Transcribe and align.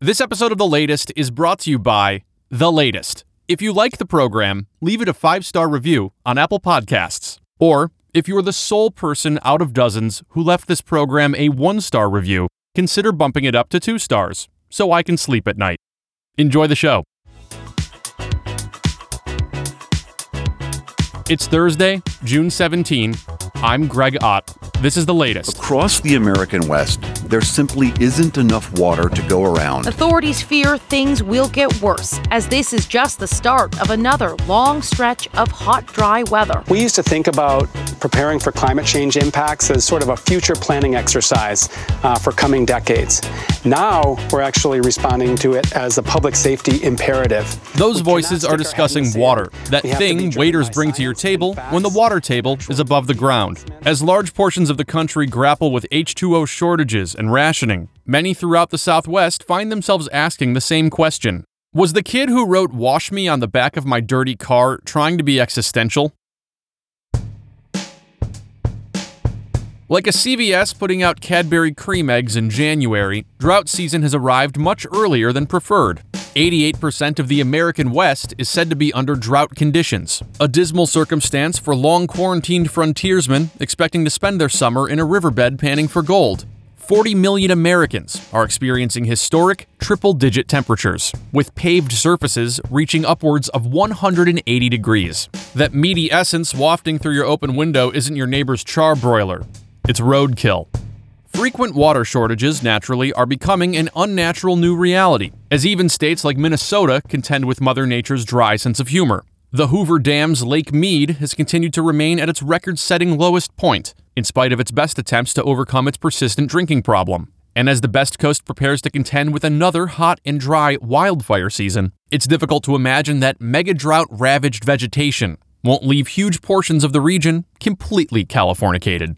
This 0.00 0.20
episode 0.20 0.52
of 0.52 0.58
The 0.58 0.66
Latest 0.68 1.12
is 1.16 1.32
brought 1.32 1.58
to 1.62 1.72
you 1.72 1.78
by 1.80 2.22
The 2.50 2.70
Latest. 2.70 3.24
If 3.48 3.60
you 3.60 3.72
like 3.72 3.98
the 3.98 4.06
program, 4.06 4.68
leave 4.80 5.02
it 5.02 5.08
a 5.08 5.12
five 5.12 5.44
star 5.44 5.68
review 5.68 6.12
on 6.24 6.38
Apple 6.38 6.60
Podcasts. 6.60 7.40
Or, 7.58 7.90
if 8.14 8.28
you're 8.28 8.40
the 8.40 8.52
sole 8.52 8.92
person 8.92 9.40
out 9.42 9.60
of 9.60 9.72
dozens 9.72 10.22
who 10.28 10.40
left 10.44 10.68
this 10.68 10.80
program 10.82 11.34
a 11.34 11.48
one 11.48 11.80
star 11.80 12.08
review, 12.08 12.46
consider 12.76 13.10
bumping 13.10 13.42
it 13.42 13.56
up 13.56 13.70
to 13.70 13.80
two 13.80 13.98
stars 13.98 14.48
so 14.70 14.92
I 14.92 15.02
can 15.02 15.16
sleep 15.16 15.48
at 15.48 15.58
night. 15.58 15.78
Enjoy 16.36 16.68
the 16.68 16.76
show. 16.76 17.02
It's 21.28 21.48
Thursday, 21.48 22.02
June 22.22 22.50
17. 22.50 23.16
I'm 23.56 23.88
Greg 23.88 24.22
Ott. 24.22 24.56
This 24.80 24.96
is 24.96 25.06
the 25.06 25.14
latest. 25.14 25.58
Across 25.58 26.00
the 26.02 26.14
American 26.14 26.68
West, 26.68 27.00
there 27.28 27.40
simply 27.40 27.92
isn't 28.00 28.38
enough 28.38 28.72
water 28.78 29.08
to 29.08 29.22
go 29.28 29.44
around. 29.44 29.86
Authorities 29.86 30.42
fear 30.42 30.78
things 30.78 31.22
will 31.22 31.48
get 31.48 31.82
worse, 31.82 32.18
as 32.30 32.48
this 32.48 32.72
is 32.72 32.86
just 32.86 33.18
the 33.18 33.26
start 33.26 33.78
of 33.80 33.90
another 33.90 34.34
long 34.46 34.80
stretch 34.82 35.28
of 35.34 35.50
hot, 35.50 35.86
dry 35.86 36.22
weather. 36.24 36.62
We 36.68 36.80
used 36.80 36.94
to 36.96 37.02
think 37.02 37.26
about 37.26 37.68
preparing 38.00 38.38
for 38.38 38.52
climate 38.52 38.86
change 38.86 39.16
impacts 39.16 39.70
as 39.70 39.84
sort 39.84 40.02
of 40.02 40.08
a 40.10 40.16
future 40.16 40.54
planning 40.54 40.94
exercise 40.94 41.68
uh, 42.02 42.18
for 42.18 42.32
coming 42.32 42.64
decades. 42.64 43.20
Now 43.64 44.16
we're 44.32 44.40
actually 44.40 44.80
responding 44.80 45.36
to 45.36 45.54
it 45.54 45.76
as 45.76 45.98
a 45.98 46.02
public 46.02 46.36
safety 46.36 46.82
imperative. 46.82 47.46
Those 47.74 48.00
voices 48.00 48.44
are 48.44 48.56
discussing 48.56 49.12
water, 49.18 49.50
that 49.70 49.82
thing 49.82 50.32
waiters 50.36 50.70
bring 50.70 50.92
to 50.92 51.02
your 51.02 51.14
table 51.14 51.54
when 51.70 51.82
the 51.82 51.88
water 51.88 52.20
table 52.20 52.58
is 52.68 52.80
above 52.80 53.06
the 53.06 53.14
ground. 53.14 53.64
As 53.84 54.02
large 54.02 54.34
portions 54.34 54.70
of 54.70 54.76
the 54.76 54.84
country 54.84 55.26
grapple 55.26 55.72
with 55.72 55.86
H2O 55.90 56.48
shortages 56.48 57.14
and 57.14 57.32
rationing, 57.32 57.88
many 58.06 58.34
throughout 58.34 58.70
the 58.70 58.78
Southwest 58.78 59.44
find 59.44 59.70
themselves 59.70 60.08
asking 60.12 60.54
the 60.54 60.60
same 60.60 60.90
question 60.90 61.44
Was 61.72 61.92
the 61.92 62.02
kid 62.02 62.28
who 62.28 62.46
wrote 62.46 62.72
Wash 62.72 63.10
Me 63.10 63.28
on 63.28 63.40
the 63.40 63.48
back 63.48 63.76
of 63.76 63.86
my 63.86 64.00
dirty 64.00 64.36
car 64.36 64.78
trying 64.84 65.18
to 65.18 65.24
be 65.24 65.40
existential? 65.40 66.12
Like 69.90 70.06
a 70.06 70.10
CVS 70.10 70.78
putting 70.78 71.02
out 71.02 71.22
Cadbury 71.22 71.72
cream 71.72 72.10
eggs 72.10 72.36
in 72.36 72.50
January, 72.50 73.24
drought 73.38 73.70
season 73.70 74.02
has 74.02 74.14
arrived 74.14 74.58
much 74.58 74.86
earlier 74.94 75.32
than 75.32 75.46
preferred. 75.46 76.02
88% 76.34 77.18
of 77.18 77.28
the 77.28 77.40
American 77.40 77.92
West 77.92 78.34
is 78.36 78.50
said 78.50 78.68
to 78.68 78.76
be 78.76 78.92
under 78.92 79.14
drought 79.14 79.54
conditions, 79.54 80.22
a 80.38 80.46
dismal 80.46 80.86
circumstance 80.86 81.58
for 81.58 81.74
long 81.74 82.06
quarantined 82.06 82.70
frontiersmen 82.70 83.50
expecting 83.60 84.04
to 84.04 84.10
spend 84.10 84.38
their 84.38 84.50
summer 84.50 84.86
in 84.86 84.98
a 84.98 85.06
riverbed 85.06 85.58
panning 85.58 85.88
for 85.88 86.02
gold. 86.02 86.44
40 86.76 87.14
million 87.14 87.50
Americans 87.50 88.28
are 88.30 88.44
experiencing 88.44 89.06
historic 89.06 89.68
triple 89.78 90.12
digit 90.12 90.48
temperatures, 90.48 91.14
with 91.32 91.54
paved 91.54 91.92
surfaces 91.92 92.60
reaching 92.70 93.06
upwards 93.06 93.48
of 93.50 93.64
180 93.64 94.68
degrees. 94.68 95.30
That 95.54 95.72
meaty 95.72 96.12
essence 96.12 96.54
wafting 96.54 96.98
through 96.98 97.14
your 97.14 97.24
open 97.24 97.56
window 97.56 97.90
isn't 97.90 98.16
your 98.16 98.26
neighbor's 98.26 98.62
charbroiler, 98.62 99.46
it's 99.88 100.00
roadkill. 100.00 100.68
Frequent 101.28 101.74
water 101.74 102.04
shortages, 102.04 102.62
naturally, 102.62 103.10
are 103.14 103.24
becoming 103.24 103.74
an 103.74 103.88
unnatural 103.96 104.56
new 104.56 104.76
reality, 104.76 105.32
as 105.50 105.64
even 105.64 105.88
states 105.88 106.24
like 106.24 106.36
Minnesota 106.36 107.00
contend 107.08 107.46
with 107.46 107.62
Mother 107.62 107.86
Nature's 107.86 108.26
dry 108.26 108.56
sense 108.56 108.80
of 108.80 108.88
humor. 108.88 109.24
The 109.50 109.68
Hoover 109.68 109.98
Dam's 109.98 110.44
Lake 110.44 110.74
Mead 110.74 111.12
has 111.22 111.32
continued 111.32 111.72
to 111.72 111.80
remain 111.80 112.20
at 112.20 112.28
its 112.28 112.42
record 112.42 112.78
setting 112.78 113.16
lowest 113.16 113.56
point, 113.56 113.94
in 114.14 114.24
spite 114.24 114.52
of 114.52 114.60
its 114.60 114.70
best 114.70 114.98
attempts 114.98 115.32
to 115.34 115.42
overcome 115.42 115.88
its 115.88 115.96
persistent 115.96 116.50
drinking 116.50 116.82
problem. 116.82 117.32
And 117.56 117.66
as 117.66 117.80
the 117.80 117.88
Best 117.88 118.18
Coast 118.18 118.44
prepares 118.44 118.82
to 118.82 118.90
contend 118.90 119.32
with 119.32 119.42
another 119.42 119.86
hot 119.86 120.20
and 120.22 120.38
dry 120.38 120.76
wildfire 120.82 121.48
season, 121.48 121.92
it's 122.10 122.26
difficult 122.26 122.62
to 122.64 122.74
imagine 122.74 123.20
that 123.20 123.40
mega 123.40 123.72
drought 123.72 124.08
ravaged 124.10 124.64
vegetation 124.64 125.38
won't 125.64 125.84
leave 125.84 126.08
huge 126.08 126.42
portions 126.42 126.84
of 126.84 126.92
the 126.92 127.00
region 127.00 127.46
completely 127.58 128.24
Californicated. 128.24 129.16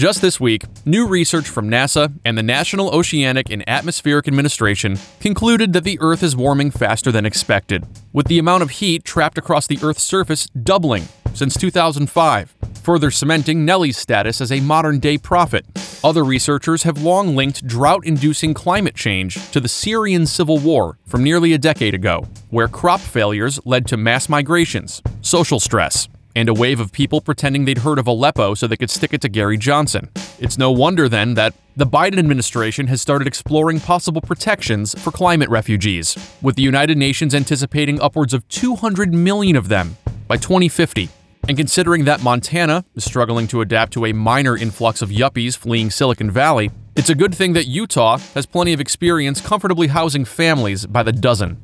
Just 0.00 0.22
this 0.22 0.40
week, 0.40 0.62
new 0.86 1.06
research 1.06 1.46
from 1.46 1.68
NASA 1.68 2.10
and 2.24 2.38
the 2.38 2.42
National 2.42 2.88
Oceanic 2.88 3.50
and 3.50 3.62
Atmospheric 3.68 4.26
Administration 4.26 4.96
concluded 5.20 5.74
that 5.74 5.84
the 5.84 5.98
Earth 6.00 6.22
is 6.22 6.34
warming 6.34 6.70
faster 6.70 7.12
than 7.12 7.26
expected, 7.26 7.86
with 8.10 8.26
the 8.26 8.38
amount 8.38 8.62
of 8.62 8.70
heat 8.70 9.04
trapped 9.04 9.36
across 9.36 9.66
the 9.66 9.78
Earth's 9.82 10.02
surface 10.02 10.46
doubling 10.62 11.06
since 11.34 11.54
2005, 11.54 12.54
further 12.82 13.10
cementing 13.10 13.66
Nelly's 13.66 13.98
status 13.98 14.40
as 14.40 14.50
a 14.50 14.60
modern 14.60 15.00
day 15.00 15.18
prophet. 15.18 15.66
Other 16.02 16.24
researchers 16.24 16.84
have 16.84 17.02
long 17.02 17.36
linked 17.36 17.66
drought 17.66 18.06
inducing 18.06 18.54
climate 18.54 18.94
change 18.94 19.50
to 19.50 19.60
the 19.60 19.68
Syrian 19.68 20.24
civil 20.24 20.56
war 20.56 20.96
from 21.04 21.22
nearly 21.22 21.52
a 21.52 21.58
decade 21.58 21.92
ago, 21.92 22.26
where 22.48 22.68
crop 22.68 23.00
failures 23.00 23.60
led 23.66 23.86
to 23.88 23.98
mass 23.98 24.30
migrations, 24.30 25.02
social 25.20 25.60
stress, 25.60 26.08
and 26.34 26.48
a 26.48 26.54
wave 26.54 26.80
of 26.80 26.92
people 26.92 27.20
pretending 27.20 27.64
they'd 27.64 27.78
heard 27.78 27.98
of 27.98 28.06
Aleppo 28.06 28.54
so 28.54 28.66
they 28.66 28.76
could 28.76 28.90
stick 28.90 29.12
it 29.12 29.20
to 29.20 29.28
Gary 29.28 29.56
Johnson. 29.56 30.08
It's 30.38 30.58
no 30.58 30.70
wonder 30.70 31.08
then 31.08 31.34
that 31.34 31.54
the 31.76 31.86
Biden 31.86 32.18
administration 32.18 32.86
has 32.88 33.00
started 33.00 33.26
exploring 33.26 33.80
possible 33.80 34.20
protections 34.20 34.98
for 35.00 35.10
climate 35.10 35.48
refugees, 35.48 36.16
with 36.42 36.56
the 36.56 36.62
United 36.62 36.98
Nations 36.98 37.34
anticipating 37.34 38.00
upwards 38.00 38.34
of 38.34 38.46
200 38.48 39.14
million 39.14 39.56
of 39.56 39.68
them 39.68 39.96
by 40.28 40.36
2050. 40.36 41.08
And 41.48 41.56
considering 41.56 42.04
that 42.04 42.22
Montana 42.22 42.84
is 42.94 43.04
struggling 43.04 43.48
to 43.48 43.60
adapt 43.60 43.92
to 43.94 44.06
a 44.06 44.12
minor 44.12 44.56
influx 44.56 45.02
of 45.02 45.08
yuppies 45.08 45.56
fleeing 45.56 45.90
Silicon 45.90 46.30
Valley, 46.30 46.70
it's 46.96 47.08
a 47.08 47.14
good 47.14 47.34
thing 47.34 47.54
that 47.54 47.66
Utah 47.66 48.18
has 48.34 48.46
plenty 48.46 48.72
of 48.72 48.80
experience 48.80 49.40
comfortably 49.40 49.86
housing 49.86 50.24
families 50.24 50.86
by 50.86 51.02
the 51.02 51.12
dozen. 51.12 51.56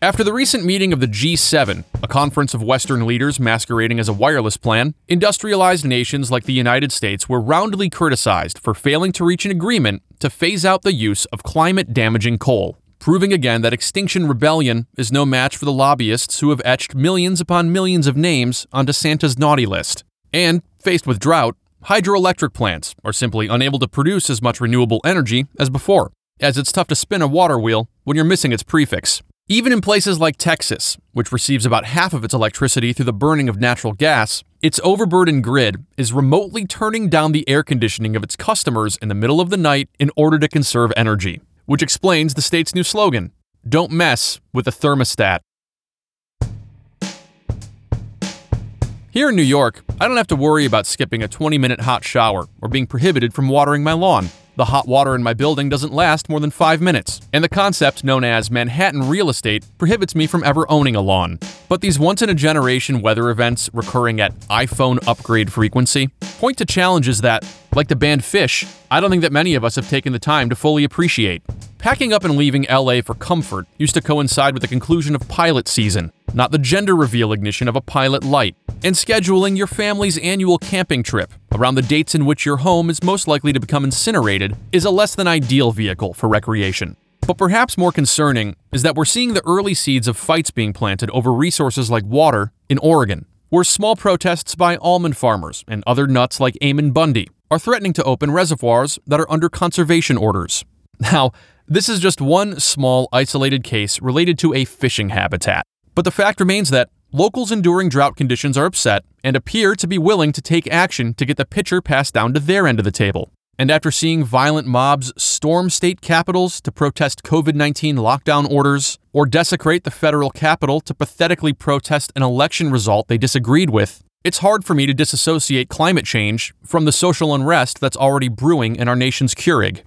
After 0.00 0.22
the 0.22 0.32
recent 0.32 0.64
meeting 0.64 0.92
of 0.92 1.00
the 1.00 1.08
G7, 1.08 1.82
a 2.04 2.06
conference 2.06 2.54
of 2.54 2.62
Western 2.62 3.04
leaders 3.04 3.40
masquerading 3.40 3.98
as 3.98 4.08
a 4.08 4.12
wireless 4.12 4.56
plan, 4.56 4.94
industrialized 5.08 5.84
nations 5.84 6.30
like 6.30 6.44
the 6.44 6.52
United 6.52 6.92
States 6.92 7.28
were 7.28 7.40
roundly 7.40 7.90
criticized 7.90 8.60
for 8.60 8.74
failing 8.74 9.10
to 9.10 9.24
reach 9.24 9.44
an 9.44 9.50
agreement 9.50 10.04
to 10.20 10.30
phase 10.30 10.64
out 10.64 10.82
the 10.82 10.92
use 10.92 11.24
of 11.26 11.42
climate 11.42 11.92
damaging 11.92 12.38
coal, 12.38 12.78
proving 13.00 13.32
again 13.32 13.62
that 13.62 13.72
Extinction 13.72 14.28
Rebellion 14.28 14.86
is 14.96 15.10
no 15.10 15.26
match 15.26 15.56
for 15.56 15.64
the 15.64 15.72
lobbyists 15.72 16.38
who 16.38 16.50
have 16.50 16.62
etched 16.64 16.94
millions 16.94 17.40
upon 17.40 17.72
millions 17.72 18.06
of 18.06 18.16
names 18.16 18.68
onto 18.72 18.92
Santa's 18.92 19.36
naughty 19.36 19.66
list. 19.66 20.04
And, 20.32 20.62
faced 20.80 21.08
with 21.08 21.18
drought, 21.18 21.56
hydroelectric 21.86 22.54
plants 22.54 22.94
are 23.04 23.12
simply 23.12 23.48
unable 23.48 23.80
to 23.80 23.88
produce 23.88 24.30
as 24.30 24.40
much 24.40 24.60
renewable 24.60 25.00
energy 25.04 25.48
as 25.58 25.68
before, 25.68 26.12
as 26.38 26.56
it's 26.56 26.70
tough 26.70 26.86
to 26.86 26.94
spin 26.94 27.20
a 27.20 27.26
water 27.26 27.58
wheel 27.58 27.88
when 28.04 28.14
you're 28.14 28.24
missing 28.24 28.52
its 28.52 28.62
prefix. 28.62 29.22
Even 29.50 29.72
in 29.72 29.80
places 29.80 30.20
like 30.20 30.36
Texas, 30.36 30.98
which 31.12 31.32
receives 31.32 31.64
about 31.64 31.86
half 31.86 32.12
of 32.12 32.22
its 32.22 32.34
electricity 32.34 32.92
through 32.92 33.06
the 33.06 33.14
burning 33.14 33.48
of 33.48 33.58
natural 33.58 33.94
gas, 33.94 34.44
its 34.60 34.78
overburdened 34.84 35.42
grid 35.42 35.86
is 35.96 36.12
remotely 36.12 36.66
turning 36.66 37.08
down 37.08 37.32
the 37.32 37.48
air 37.48 37.62
conditioning 37.62 38.14
of 38.14 38.22
its 38.22 38.36
customers 38.36 38.98
in 38.98 39.08
the 39.08 39.14
middle 39.14 39.40
of 39.40 39.48
the 39.48 39.56
night 39.56 39.88
in 39.98 40.10
order 40.16 40.38
to 40.38 40.48
conserve 40.48 40.92
energy, 40.98 41.40
which 41.64 41.82
explains 41.82 42.34
the 42.34 42.42
state's 42.42 42.74
new 42.74 42.82
slogan 42.82 43.32
Don't 43.66 43.90
mess 43.90 44.38
with 44.52 44.66
the 44.66 44.70
thermostat. 44.70 45.38
Here 49.10 49.30
in 49.30 49.36
New 49.36 49.40
York, 49.40 49.82
I 49.98 50.08
don't 50.08 50.18
have 50.18 50.26
to 50.26 50.36
worry 50.36 50.66
about 50.66 50.84
skipping 50.84 51.22
a 51.22 51.28
20 51.28 51.56
minute 51.56 51.80
hot 51.80 52.04
shower 52.04 52.48
or 52.60 52.68
being 52.68 52.86
prohibited 52.86 53.32
from 53.32 53.48
watering 53.48 53.82
my 53.82 53.94
lawn. 53.94 54.28
The 54.58 54.64
hot 54.64 54.88
water 54.88 55.14
in 55.14 55.22
my 55.22 55.34
building 55.34 55.68
doesn't 55.68 55.92
last 55.92 56.28
more 56.28 56.40
than 56.40 56.50
five 56.50 56.80
minutes, 56.80 57.20
and 57.32 57.44
the 57.44 57.48
concept 57.48 58.02
known 58.02 58.24
as 58.24 58.50
Manhattan 58.50 59.08
real 59.08 59.30
estate 59.30 59.64
prohibits 59.78 60.16
me 60.16 60.26
from 60.26 60.42
ever 60.42 60.68
owning 60.68 60.96
a 60.96 61.00
lawn. 61.00 61.38
But 61.68 61.80
these 61.80 61.96
once 61.96 62.22
in 62.22 62.28
a 62.28 62.34
generation 62.34 63.00
weather 63.00 63.30
events 63.30 63.70
recurring 63.72 64.20
at 64.20 64.36
iPhone 64.48 64.98
upgrade 65.06 65.52
frequency 65.52 66.08
point 66.40 66.58
to 66.58 66.64
challenges 66.64 67.20
that, 67.20 67.46
like 67.76 67.86
the 67.86 67.94
band 67.94 68.22
Phish, 68.22 68.68
I 68.90 68.98
don't 68.98 69.10
think 69.10 69.22
that 69.22 69.30
many 69.30 69.54
of 69.54 69.62
us 69.62 69.76
have 69.76 69.88
taken 69.88 70.12
the 70.12 70.18
time 70.18 70.50
to 70.50 70.56
fully 70.56 70.82
appreciate. 70.82 71.40
Packing 71.78 72.12
up 72.12 72.24
and 72.24 72.36
leaving 72.36 72.66
LA 72.68 73.00
for 73.00 73.14
comfort 73.14 73.68
used 73.78 73.94
to 73.94 74.00
coincide 74.00 74.52
with 74.52 74.62
the 74.62 74.68
conclusion 74.68 75.14
of 75.14 75.28
pilot 75.28 75.68
season, 75.68 76.10
not 76.34 76.50
the 76.50 76.58
gender 76.58 76.96
reveal 76.96 77.32
ignition 77.32 77.68
of 77.68 77.76
a 77.76 77.80
pilot 77.80 78.24
light, 78.24 78.56
and 78.82 78.96
scheduling 78.96 79.56
your 79.56 79.68
family's 79.68 80.18
annual 80.18 80.58
camping 80.58 81.04
trip 81.04 81.32
around 81.52 81.76
the 81.76 81.82
dates 81.82 82.16
in 82.16 82.26
which 82.26 82.44
your 82.44 82.58
home 82.58 82.90
is 82.90 83.00
most 83.04 83.28
likely 83.28 83.52
to 83.52 83.60
become 83.60 83.84
incinerated 83.84 84.56
is 84.72 84.84
a 84.84 84.90
less 84.90 85.14
than 85.14 85.28
ideal 85.28 85.70
vehicle 85.70 86.12
for 86.14 86.28
recreation. 86.28 86.96
But 87.20 87.38
perhaps 87.38 87.78
more 87.78 87.92
concerning 87.92 88.56
is 88.72 88.82
that 88.82 88.96
we're 88.96 89.04
seeing 89.04 89.34
the 89.34 89.46
early 89.46 89.74
seeds 89.74 90.08
of 90.08 90.16
fights 90.16 90.50
being 90.50 90.72
planted 90.72 91.10
over 91.10 91.32
resources 91.32 91.92
like 91.92 92.04
water 92.04 92.50
in 92.68 92.78
Oregon, 92.78 93.24
where 93.50 93.62
small 93.62 93.94
protests 93.94 94.56
by 94.56 94.78
almond 94.78 95.16
farmers 95.16 95.64
and 95.68 95.84
other 95.86 96.08
nuts 96.08 96.40
like 96.40 96.58
Ammon 96.60 96.90
Bundy 96.90 97.28
are 97.52 97.58
threatening 97.58 97.92
to 97.92 98.02
open 98.02 98.32
reservoirs 98.32 98.98
that 99.06 99.20
are 99.20 99.30
under 99.30 99.48
conservation 99.48 100.16
orders. 100.16 100.64
Now, 101.00 101.30
this 101.70 101.88
is 101.88 102.00
just 102.00 102.20
one 102.20 102.58
small, 102.58 103.08
isolated 103.12 103.62
case 103.62 104.00
related 104.00 104.38
to 104.38 104.54
a 104.54 104.64
fishing 104.64 105.10
habitat. 105.10 105.64
But 105.94 106.06
the 106.06 106.10
fact 106.10 106.40
remains 106.40 106.70
that 106.70 106.88
locals 107.12 107.52
enduring 107.52 107.90
drought 107.90 108.16
conditions 108.16 108.56
are 108.56 108.64
upset 108.64 109.04
and 109.22 109.36
appear 109.36 109.74
to 109.74 109.86
be 109.86 109.98
willing 109.98 110.32
to 110.32 110.40
take 110.40 110.66
action 110.72 111.12
to 111.14 111.26
get 111.26 111.36
the 111.36 111.44
pitcher 111.44 111.82
passed 111.82 112.14
down 112.14 112.32
to 112.32 112.40
their 112.40 112.66
end 112.66 112.78
of 112.78 112.86
the 112.86 112.90
table. 112.90 113.30
And 113.58 113.70
after 113.70 113.90
seeing 113.90 114.24
violent 114.24 114.66
mobs 114.66 115.12
storm 115.18 115.68
state 115.68 116.00
capitals 116.00 116.60
to 116.62 116.72
protest 116.72 117.22
COVID 117.22 117.54
19 117.54 117.96
lockdown 117.96 118.50
orders, 118.50 118.98
or 119.12 119.26
desecrate 119.26 119.84
the 119.84 119.90
federal 119.90 120.30
capitol 120.30 120.80
to 120.82 120.94
pathetically 120.94 121.52
protest 121.52 122.12
an 122.16 122.22
election 122.22 122.70
result 122.70 123.08
they 123.08 123.18
disagreed 123.18 123.68
with, 123.68 124.02
it's 124.24 124.38
hard 124.38 124.64
for 124.64 124.74
me 124.74 124.86
to 124.86 124.94
disassociate 124.94 125.68
climate 125.68 126.06
change 126.06 126.54
from 126.64 126.86
the 126.86 126.92
social 126.92 127.34
unrest 127.34 127.80
that's 127.80 127.96
already 127.96 128.28
brewing 128.28 128.76
in 128.76 128.88
our 128.88 128.96
nation's 128.96 129.34
Keurig. 129.34 129.82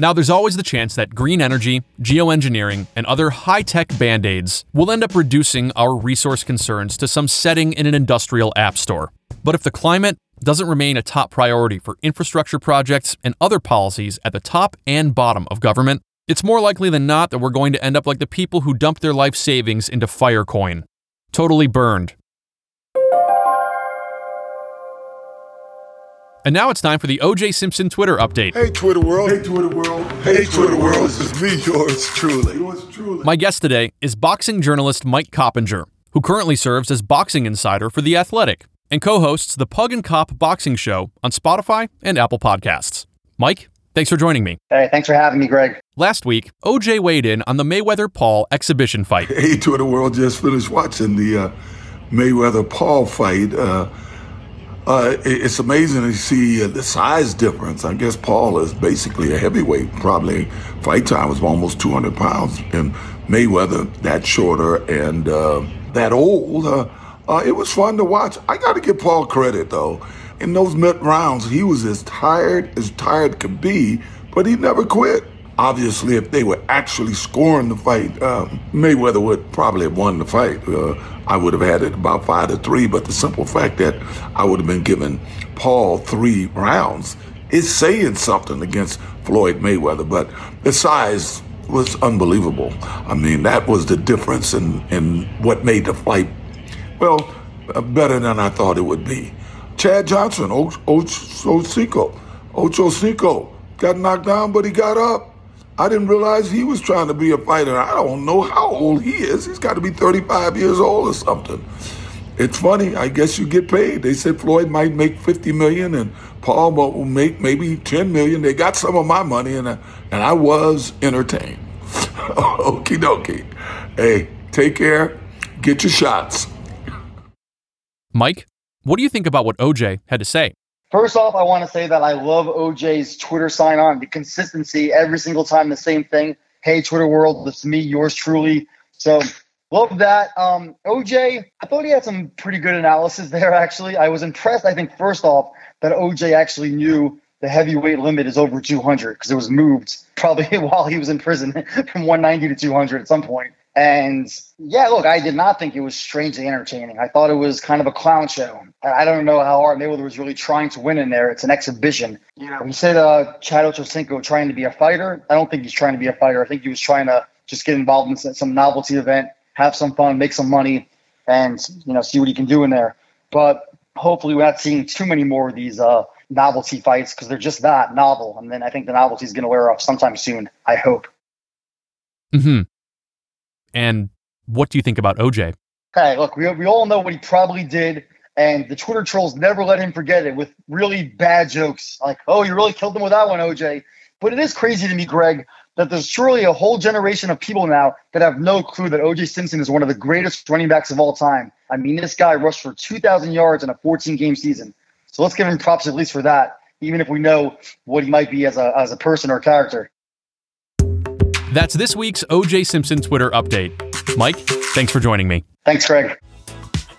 Now, 0.00 0.12
there's 0.12 0.30
always 0.30 0.56
the 0.56 0.62
chance 0.62 0.94
that 0.94 1.12
green 1.12 1.42
energy, 1.42 1.82
geoengineering, 2.00 2.86
and 2.94 3.04
other 3.06 3.30
high 3.30 3.62
tech 3.62 3.98
band 3.98 4.24
aids 4.24 4.64
will 4.72 4.92
end 4.92 5.02
up 5.02 5.16
reducing 5.16 5.72
our 5.72 5.96
resource 5.96 6.44
concerns 6.44 6.96
to 6.98 7.08
some 7.08 7.26
setting 7.26 7.72
in 7.72 7.84
an 7.84 7.94
industrial 7.94 8.52
app 8.54 8.78
store. 8.78 9.12
But 9.42 9.56
if 9.56 9.64
the 9.64 9.72
climate 9.72 10.16
doesn't 10.38 10.68
remain 10.68 10.96
a 10.96 11.02
top 11.02 11.32
priority 11.32 11.80
for 11.80 11.98
infrastructure 12.00 12.60
projects 12.60 13.16
and 13.24 13.34
other 13.40 13.58
policies 13.58 14.20
at 14.24 14.32
the 14.32 14.38
top 14.38 14.76
and 14.86 15.16
bottom 15.16 15.48
of 15.50 15.58
government, 15.58 16.00
it's 16.28 16.44
more 16.44 16.60
likely 16.60 16.90
than 16.90 17.04
not 17.04 17.30
that 17.30 17.38
we're 17.38 17.50
going 17.50 17.72
to 17.72 17.84
end 17.84 17.96
up 17.96 18.06
like 18.06 18.20
the 18.20 18.26
people 18.28 18.60
who 18.60 18.74
dumped 18.74 19.02
their 19.02 19.14
life 19.14 19.34
savings 19.34 19.88
into 19.88 20.06
Firecoin. 20.06 20.84
Totally 21.32 21.66
burned. 21.66 22.14
And 26.48 26.54
now 26.54 26.70
it's 26.70 26.80
time 26.80 26.98
for 26.98 27.06
the 27.06 27.18
OJ 27.22 27.54
Simpson 27.54 27.90
Twitter 27.90 28.16
update. 28.16 28.54
Hey, 28.54 28.70
Twitter 28.70 29.00
world. 29.00 29.30
Hey, 29.30 29.42
Twitter 29.42 29.68
world. 29.68 30.10
Hey, 30.22 30.46
Twitter 30.46 30.78
world. 30.78 31.10
This 31.10 31.20
is 31.20 31.42
me, 31.42 31.56
yours 31.70 32.06
truly. 32.06 32.56
Yours 32.56 32.88
truly. 32.88 33.22
My 33.22 33.36
guest 33.36 33.60
today 33.60 33.92
is 34.00 34.14
boxing 34.14 34.62
journalist 34.62 35.04
Mike 35.04 35.30
Coppinger, 35.30 35.84
who 36.12 36.22
currently 36.22 36.56
serves 36.56 36.90
as 36.90 37.02
boxing 37.02 37.44
insider 37.44 37.90
for 37.90 38.00
The 38.00 38.16
Athletic 38.16 38.64
and 38.90 39.02
co 39.02 39.20
hosts 39.20 39.56
the 39.56 39.66
Pug 39.66 39.92
and 39.92 40.02
Copp 40.02 40.38
Boxing 40.38 40.74
Show 40.74 41.10
on 41.22 41.32
Spotify 41.32 41.90
and 42.02 42.16
Apple 42.16 42.38
Podcasts. 42.38 43.04
Mike, 43.36 43.68
thanks 43.94 44.08
for 44.08 44.16
joining 44.16 44.42
me. 44.42 44.56
Hey, 44.70 44.88
thanks 44.90 45.06
for 45.06 45.12
having 45.12 45.40
me, 45.40 45.48
Greg. 45.48 45.78
Last 45.96 46.24
week, 46.24 46.50
OJ 46.64 47.00
weighed 47.00 47.26
in 47.26 47.42
on 47.46 47.58
the 47.58 47.64
Mayweather 47.64 48.10
Paul 48.10 48.46
exhibition 48.50 49.04
fight. 49.04 49.28
Hey, 49.28 49.58
Twitter 49.58 49.84
world 49.84 50.14
just 50.14 50.40
finished 50.40 50.70
watching 50.70 51.14
the 51.14 51.36
uh, 51.36 51.50
Mayweather 52.10 52.66
Paul 52.66 53.04
fight. 53.04 53.52
Uh, 53.52 53.90
uh, 54.88 55.18
it's 55.26 55.58
amazing 55.58 56.00
to 56.00 56.14
see 56.14 56.64
uh, 56.64 56.66
the 56.66 56.82
size 56.82 57.34
difference. 57.34 57.84
I 57.84 57.92
guess 57.92 58.16
Paul 58.16 58.58
is 58.58 58.72
basically 58.72 59.34
a 59.34 59.38
heavyweight. 59.38 59.92
Probably 59.96 60.46
fight 60.80 61.06
time 61.06 61.28
was 61.28 61.42
almost 61.42 61.78
200 61.78 62.16
pounds, 62.16 62.58
and 62.72 62.94
Mayweather 63.28 63.94
that 64.00 64.24
shorter 64.24 64.76
and 64.90 65.28
uh, 65.28 65.62
that 65.92 66.12
old. 66.14 66.66
Uh, 66.66 66.88
uh, 67.28 67.42
it 67.44 67.52
was 67.52 67.70
fun 67.70 67.98
to 67.98 68.04
watch. 68.04 68.38
I 68.48 68.56
got 68.56 68.76
to 68.76 68.80
give 68.80 68.98
Paul 68.98 69.26
credit 69.26 69.68
though. 69.68 70.00
In 70.40 70.54
those 70.54 70.74
mid 70.74 70.96
rounds, 71.02 71.50
he 71.50 71.62
was 71.62 71.84
as 71.84 72.02
tired 72.04 72.76
as 72.78 72.90
tired 72.92 73.40
could 73.40 73.60
be, 73.60 74.00
but 74.32 74.46
he 74.46 74.56
never 74.56 74.86
quit. 74.86 75.24
Obviously, 75.58 76.14
if 76.14 76.30
they 76.30 76.44
were 76.44 76.62
actually 76.68 77.14
scoring 77.14 77.68
the 77.68 77.76
fight, 77.76 78.22
uh, 78.22 78.46
Mayweather 78.72 79.20
would 79.20 79.50
probably 79.50 79.86
have 79.86 79.96
won 79.96 80.18
the 80.18 80.24
fight. 80.24 80.66
Uh, 80.68 80.94
I 81.26 81.36
would 81.36 81.52
have 81.52 81.62
had 81.62 81.82
it 81.82 81.94
about 81.94 82.24
five 82.24 82.48
to 82.50 82.56
three, 82.58 82.86
but 82.86 83.04
the 83.04 83.12
simple 83.12 83.44
fact 83.44 83.78
that 83.78 83.96
I 84.36 84.44
would 84.44 84.60
have 84.60 84.68
been 84.68 84.84
given 84.84 85.20
Paul 85.56 85.98
three 85.98 86.46
rounds 86.46 87.16
is 87.50 87.74
saying 87.74 88.14
something 88.14 88.62
against 88.62 89.00
Floyd 89.24 89.60
Mayweather. 89.60 90.08
But 90.08 90.30
the 90.62 90.72
size 90.72 91.42
was 91.68 92.00
unbelievable. 92.02 92.72
I 92.82 93.14
mean, 93.14 93.42
that 93.42 93.66
was 93.66 93.86
the 93.86 93.96
difference 93.96 94.54
in, 94.54 94.80
in 94.90 95.24
what 95.42 95.64
made 95.64 95.86
the 95.86 95.94
fight, 95.94 96.28
well, 97.00 97.34
uh, 97.74 97.80
better 97.80 98.20
than 98.20 98.38
I 98.38 98.48
thought 98.50 98.78
it 98.78 98.82
would 98.82 99.04
be. 99.04 99.34
Chad 99.76 100.06
Johnson, 100.06 100.50
Ocho 100.52 101.62
Cinco, 101.62 102.20
Ocho 102.54 102.90
Cinco 102.90 103.54
got 103.76 103.96
knocked 103.98 104.26
down, 104.26 104.52
but 104.52 104.64
he 104.64 104.70
got 104.70 104.96
up. 104.96 105.34
I 105.78 105.88
didn't 105.88 106.08
realize 106.08 106.50
he 106.50 106.64
was 106.64 106.80
trying 106.80 107.06
to 107.06 107.14
be 107.14 107.30
a 107.30 107.38
fighter. 107.38 107.78
I 107.78 107.92
don't 107.92 108.24
know 108.26 108.42
how 108.42 108.68
old 108.68 109.02
he 109.02 109.12
is. 109.12 109.46
He's 109.46 109.60
got 109.60 109.74
to 109.74 109.80
be 109.80 109.90
35 109.90 110.56
years 110.56 110.80
old 110.80 111.08
or 111.08 111.14
something. 111.14 111.64
It's 112.36 112.58
funny. 112.58 112.96
I 112.96 113.08
guess 113.08 113.38
you 113.38 113.46
get 113.46 113.68
paid. 113.68 114.02
They 114.02 114.14
said 114.14 114.40
Floyd 114.40 114.70
might 114.70 114.94
make 114.94 115.18
50 115.18 115.52
million 115.52 115.94
and 115.94 116.12
Paul 116.40 116.72
will 116.72 117.04
make 117.04 117.40
maybe 117.40 117.76
10 117.76 118.12
million. 118.12 118.42
They 118.42 118.54
got 118.54 118.74
some 118.74 118.96
of 118.96 119.06
my 119.06 119.22
money 119.22 119.54
and 119.54 119.68
I, 119.68 119.78
and 120.10 120.22
I 120.22 120.32
was 120.32 120.92
entertained. 121.00 121.58
Okie 121.82 122.96
dokie. 122.96 123.44
Hey, 123.96 124.28
take 124.50 124.74
care. 124.74 125.18
Get 125.62 125.84
your 125.84 125.90
shots. 125.90 126.48
Mike, 128.12 128.46
what 128.82 128.96
do 128.96 129.04
you 129.04 129.08
think 129.08 129.26
about 129.26 129.44
what 129.44 129.56
OJ 129.58 130.00
had 130.06 130.18
to 130.18 130.24
say? 130.24 130.54
First 130.90 131.16
off, 131.16 131.34
I 131.34 131.42
want 131.42 131.64
to 131.64 131.70
say 131.70 131.86
that 131.86 132.02
I 132.02 132.12
love 132.12 132.46
OJ's 132.46 133.18
Twitter 133.18 133.50
sign 133.50 133.78
on, 133.78 134.00
the 134.00 134.06
consistency 134.06 134.90
every 134.90 135.18
single 135.18 135.44
time, 135.44 135.68
the 135.68 135.76
same 135.76 136.04
thing. 136.04 136.36
Hey, 136.62 136.80
Twitter 136.80 137.06
world, 137.06 137.46
it's 137.46 137.64
me, 137.64 137.78
yours 137.78 138.14
truly. 138.14 138.66
So 138.92 139.20
love 139.70 139.98
that. 139.98 140.30
Um, 140.38 140.76
OJ, 140.86 141.44
I 141.60 141.66
thought 141.66 141.84
he 141.84 141.90
had 141.90 142.04
some 142.04 142.28
pretty 142.38 142.58
good 142.58 142.74
analysis 142.74 143.28
there, 143.28 143.52
actually. 143.52 143.98
I 143.98 144.08
was 144.08 144.22
impressed, 144.22 144.64
I 144.64 144.72
think, 144.72 144.96
first 144.96 145.24
off, 145.24 145.50
that 145.82 145.92
OJ 145.92 146.32
actually 146.32 146.70
knew 146.70 147.20
the 147.42 147.48
heavyweight 147.48 147.98
limit 147.98 148.26
is 148.26 148.38
over 148.38 148.60
200 148.60 149.12
because 149.12 149.30
it 149.30 149.34
was 149.36 149.50
moved 149.50 149.94
probably 150.16 150.58
while 150.58 150.86
he 150.86 150.98
was 150.98 151.10
in 151.10 151.18
prison 151.18 151.52
from 151.92 152.06
190 152.06 152.48
to 152.48 152.54
200 152.54 153.02
at 153.02 153.08
some 153.08 153.22
point. 153.22 153.52
And 153.78 154.28
yeah, 154.58 154.88
look, 154.88 155.06
I 155.06 155.20
did 155.20 155.36
not 155.36 155.60
think 155.60 155.76
it 155.76 155.80
was 155.82 155.94
strangely 155.94 156.48
entertaining. 156.48 156.98
I 156.98 157.06
thought 157.06 157.30
it 157.30 157.34
was 157.34 157.60
kind 157.60 157.80
of 157.80 157.86
a 157.86 157.92
clown 157.92 158.26
show. 158.26 158.60
I 158.82 159.04
don't 159.04 159.24
know 159.24 159.38
how 159.38 159.60
hard 159.60 159.78
Mayweather 159.78 160.02
was 160.02 160.18
really 160.18 160.34
trying 160.34 160.68
to 160.70 160.80
win 160.80 160.98
in 160.98 161.10
there. 161.10 161.30
It's 161.30 161.44
an 161.44 161.52
exhibition. 161.52 162.18
You 162.36 162.50
know, 162.50 162.64
he 162.66 162.72
said 162.72 162.96
uh, 162.96 163.34
Chad 163.38 163.64
Ochocinco 163.72 164.20
trying 164.20 164.48
to 164.48 164.54
be 164.54 164.64
a 164.64 164.72
fighter. 164.72 165.24
I 165.30 165.34
don't 165.36 165.48
think 165.48 165.62
he's 165.62 165.72
trying 165.72 165.92
to 165.92 165.98
be 165.98 166.08
a 166.08 166.12
fighter. 166.12 166.44
I 166.44 166.48
think 166.48 166.62
he 166.62 166.68
was 166.68 166.80
trying 166.80 167.06
to 167.06 167.24
just 167.46 167.64
get 167.64 167.76
involved 167.76 168.10
in 168.10 168.34
some 168.34 168.52
novelty 168.52 168.96
event, 168.96 169.28
have 169.54 169.76
some 169.76 169.94
fun, 169.94 170.18
make 170.18 170.32
some 170.32 170.50
money, 170.50 170.88
and 171.28 171.64
you 171.86 171.94
know, 171.94 172.02
see 172.02 172.18
what 172.18 172.26
he 172.26 172.34
can 172.34 172.46
do 172.46 172.64
in 172.64 172.70
there. 172.70 172.96
But 173.30 173.62
hopefully, 173.94 174.34
we're 174.34 174.44
not 174.44 174.60
seeing 174.60 174.86
too 174.86 175.06
many 175.06 175.22
more 175.22 175.50
of 175.50 175.54
these 175.54 175.78
uh, 175.78 176.02
novelty 176.30 176.80
fights 176.80 177.14
because 177.14 177.28
they're 177.28 177.38
just 177.38 177.62
that 177.62 177.94
novel. 177.94 178.36
And 178.40 178.50
then 178.50 178.64
I 178.64 178.70
think 178.70 178.86
the 178.86 178.92
novelty 178.92 179.24
is 179.24 179.32
going 179.32 179.44
to 179.44 179.48
wear 179.48 179.70
off 179.70 179.80
sometime 179.80 180.16
soon. 180.16 180.50
I 180.66 180.74
hope. 180.74 181.06
Hmm. 182.34 182.62
And 183.74 184.10
what 184.46 184.70
do 184.70 184.78
you 184.78 184.82
think 184.82 184.98
about 184.98 185.18
OJ? 185.18 185.54
Hey, 185.94 186.16
look, 186.16 186.36
we, 186.36 186.50
we 186.52 186.66
all 186.66 186.86
know 186.86 187.00
what 187.00 187.12
he 187.12 187.18
probably 187.18 187.64
did, 187.64 188.04
and 188.36 188.68
the 188.68 188.76
Twitter 188.76 189.02
trolls 189.02 189.34
never 189.34 189.64
let 189.64 189.80
him 189.80 189.92
forget 189.92 190.26
it 190.26 190.36
with 190.36 190.52
really 190.68 191.04
bad 191.04 191.50
jokes 191.50 191.98
like, 192.00 192.18
oh, 192.28 192.42
you 192.42 192.54
really 192.54 192.72
killed 192.72 192.94
him 192.94 193.02
with 193.02 193.12
that 193.12 193.28
one, 193.28 193.40
OJ. 193.40 193.84
But 194.20 194.32
it 194.32 194.38
is 194.38 194.52
crazy 194.52 194.88
to 194.88 194.94
me, 194.94 195.04
Greg, 195.04 195.46
that 195.76 195.90
there's 195.90 196.06
surely 196.06 196.44
a 196.44 196.52
whole 196.52 196.78
generation 196.78 197.30
of 197.30 197.38
people 197.38 197.66
now 197.66 197.94
that 198.12 198.22
have 198.22 198.40
no 198.40 198.62
clue 198.62 198.88
that 198.88 199.00
OJ 199.00 199.28
Simpson 199.28 199.60
is 199.60 199.70
one 199.70 199.82
of 199.82 199.88
the 199.88 199.94
greatest 199.94 200.48
running 200.50 200.68
backs 200.68 200.90
of 200.90 200.98
all 200.98 201.12
time. 201.14 201.52
I 201.70 201.76
mean, 201.76 201.96
this 201.96 202.16
guy 202.16 202.34
rushed 202.34 202.62
for 202.62 202.74
2,000 202.74 203.32
yards 203.32 203.62
in 203.62 203.70
a 203.70 203.74
14 203.74 204.16
game 204.16 204.34
season. 204.34 204.74
So 205.06 205.22
let's 205.22 205.34
give 205.34 205.46
him 205.46 205.58
props 205.58 205.86
at 205.86 205.94
least 205.94 206.12
for 206.12 206.22
that, 206.22 206.58
even 206.80 207.00
if 207.00 207.08
we 207.08 207.18
know 207.18 207.58
what 207.84 208.04
he 208.04 208.10
might 208.10 208.30
be 208.30 208.44
as 208.46 208.56
a, 208.56 208.72
as 208.76 208.92
a 208.92 208.96
person 208.96 209.30
or 209.30 209.40
character. 209.40 209.90
That's 211.58 211.74
this 211.74 211.96
week's 211.96 212.22
OJ 212.30 212.64
Simpson 212.68 213.00
Twitter 213.00 213.30
update. 213.30 214.16
Mike, 214.16 214.36
thanks 214.76 214.92
for 214.92 215.00
joining 215.00 215.26
me. 215.26 215.42
Thanks, 215.64 215.88
Greg. 215.88 216.16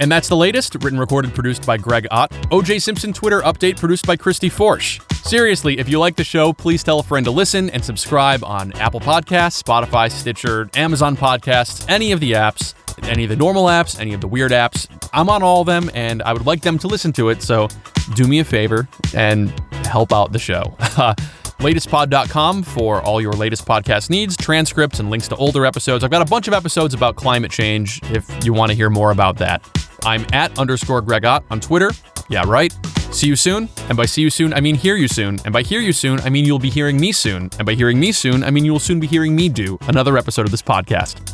And 0.01 0.11
that's 0.11 0.27
the 0.27 0.35
latest, 0.35 0.75
written, 0.75 0.99
recorded, 0.99 1.33
produced 1.33 1.65
by 1.65 1.77
Greg 1.77 2.05
Ott. 2.11 2.31
OJ 2.51 2.81
Simpson 2.81 3.13
Twitter 3.13 3.39
update 3.39 3.77
produced 3.77 4.05
by 4.05 4.17
Christy 4.17 4.49
Forsch. 4.49 4.99
Seriously, 5.25 5.79
if 5.79 5.87
you 5.87 5.97
like 5.97 6.17
the 6.17 6.25
show, 6.25 6.51
please 6.51 6.83
tell 6.83 6.99
a 6.99 7.03
friend 7.03 7.23
to 7.25 7.31
listen 7.31 7.69
and 7.69 7.85
subscribe 7.85 8.43
on 8.43 8.73
Apple 8.73 8.99
Podcasts, 8.99 9.63
Spotify, 9.63 10.11
Stitcher, 10.11 10.69
Amazon 10.75 11.15
Podcasts, 11.15 11.85
any 11.87 12.11
of 12.11 12.19
the 12.19 12.33
apps, 12.33 12.73
any 13.03 13.23
of 13.23 13.29
the 13.29 13.37
normal 13.37 13.67
apps, 13.67 13.97
any 13.97 14.13
of 14.13 14.19
the 14.19 14.27
weird 14.27 14.51
apps. 14.51 14.89
I'm 15.13 15.29
on 15.29 15.41
all 15.41 15.61
of 15.61 15.67
them 15.67 15.89
and 15.93 16.21
I 16.23 16.33
would 16.33 16.45
like 16.45 16.63
them 16.63 16.77
to 16.79 16.87
listen 16.87 17.13
to 17.13 17.29
it, 17.29 17.41
so 17.41 17.69
do 18.13 18.27
me 18.27 18.39
a 18.39 18.43
favor 18.43 18.89
and 19.15 19.57
help 19.85 20.11
out 20.11 20.33
the 20.33 20.39
show. 20.39 20.75
latestpod.com 21.59 22.63
for 22.63 23.01
all 23.01 23.21
your 23.21 23.33
latest 23.33 23.65
podcast 23.65 24.09
needs, 24.09 24.35
transcripts, 24.35 24.99
and 24.99 25.09
links 25.09 25.27
to 25.27 25.35
older 25.35 25.65
episodes. 25.65 26.03
I've 26.03 26.11
got 26.11 26.21
a 26.21 26.29
bunch 26.29 26.47
of 26.47 26.53
episodes 26.53 26.93
about 26.93 27.15
climate 27.15 27.51
change 27.51 28.01
if 28.11 28.27
you 28.43 28.53
want 28.53 28.71
to 28.71 28.75
hear 28.75 28.89
more 28.89 29.11
about 29.11 29.37
that. 29.37 29.61
I'm 30.03 30.25
at 30.33 30.57
underscore 30.57 31.01
Gregot 31.01 31.43
on 31.49 31.59
Twitter. 31.59 31.91
Yeah, 32.29 32.43
right. 32.45 32.73
See 33.11 33.27
you 33.27 33.35
soon. 33.35 33.69
And 33.87 33.97
by 33.97 34.05
see 34.05 34.21
you 34.21 34.29
soon, 34.29 34.53
I 34.53 34.61
mean 34.61 34.75
hear 34.75 34.95
you 34.95 35.07
soon. 35.07 35.39
And 35.43 35.51
by 35.51 35.61
hear 35.63 35.81
you 35.81 35.93
soon, 35.93 36.19
I 36.21 36.29
mean 36.29 36.45
you'll 36.45 36.59
be 36.59 36.69
hearing 36.69 36.99
me 36.99 37.11
soon. 37.11 37.49
And 37.57 37.65
by 37.65 37.73
hearing 37.73 37.99
me 37.99 38.11
soon, 38.11 38.43
I 38.43 38.51
mean 38.51 38.63
you 38.65 38.71
will 38.71 38.79
soon 38.79 38.99
be 38.99 39.07
hearing 39.07 39.35
me 39.35 39.49
do 39.49 39.77
another 39.87 40.17
episode 40.17 40.45
of 40.45 40.51
this 40.51 40.61
podcast. 40.61 41.28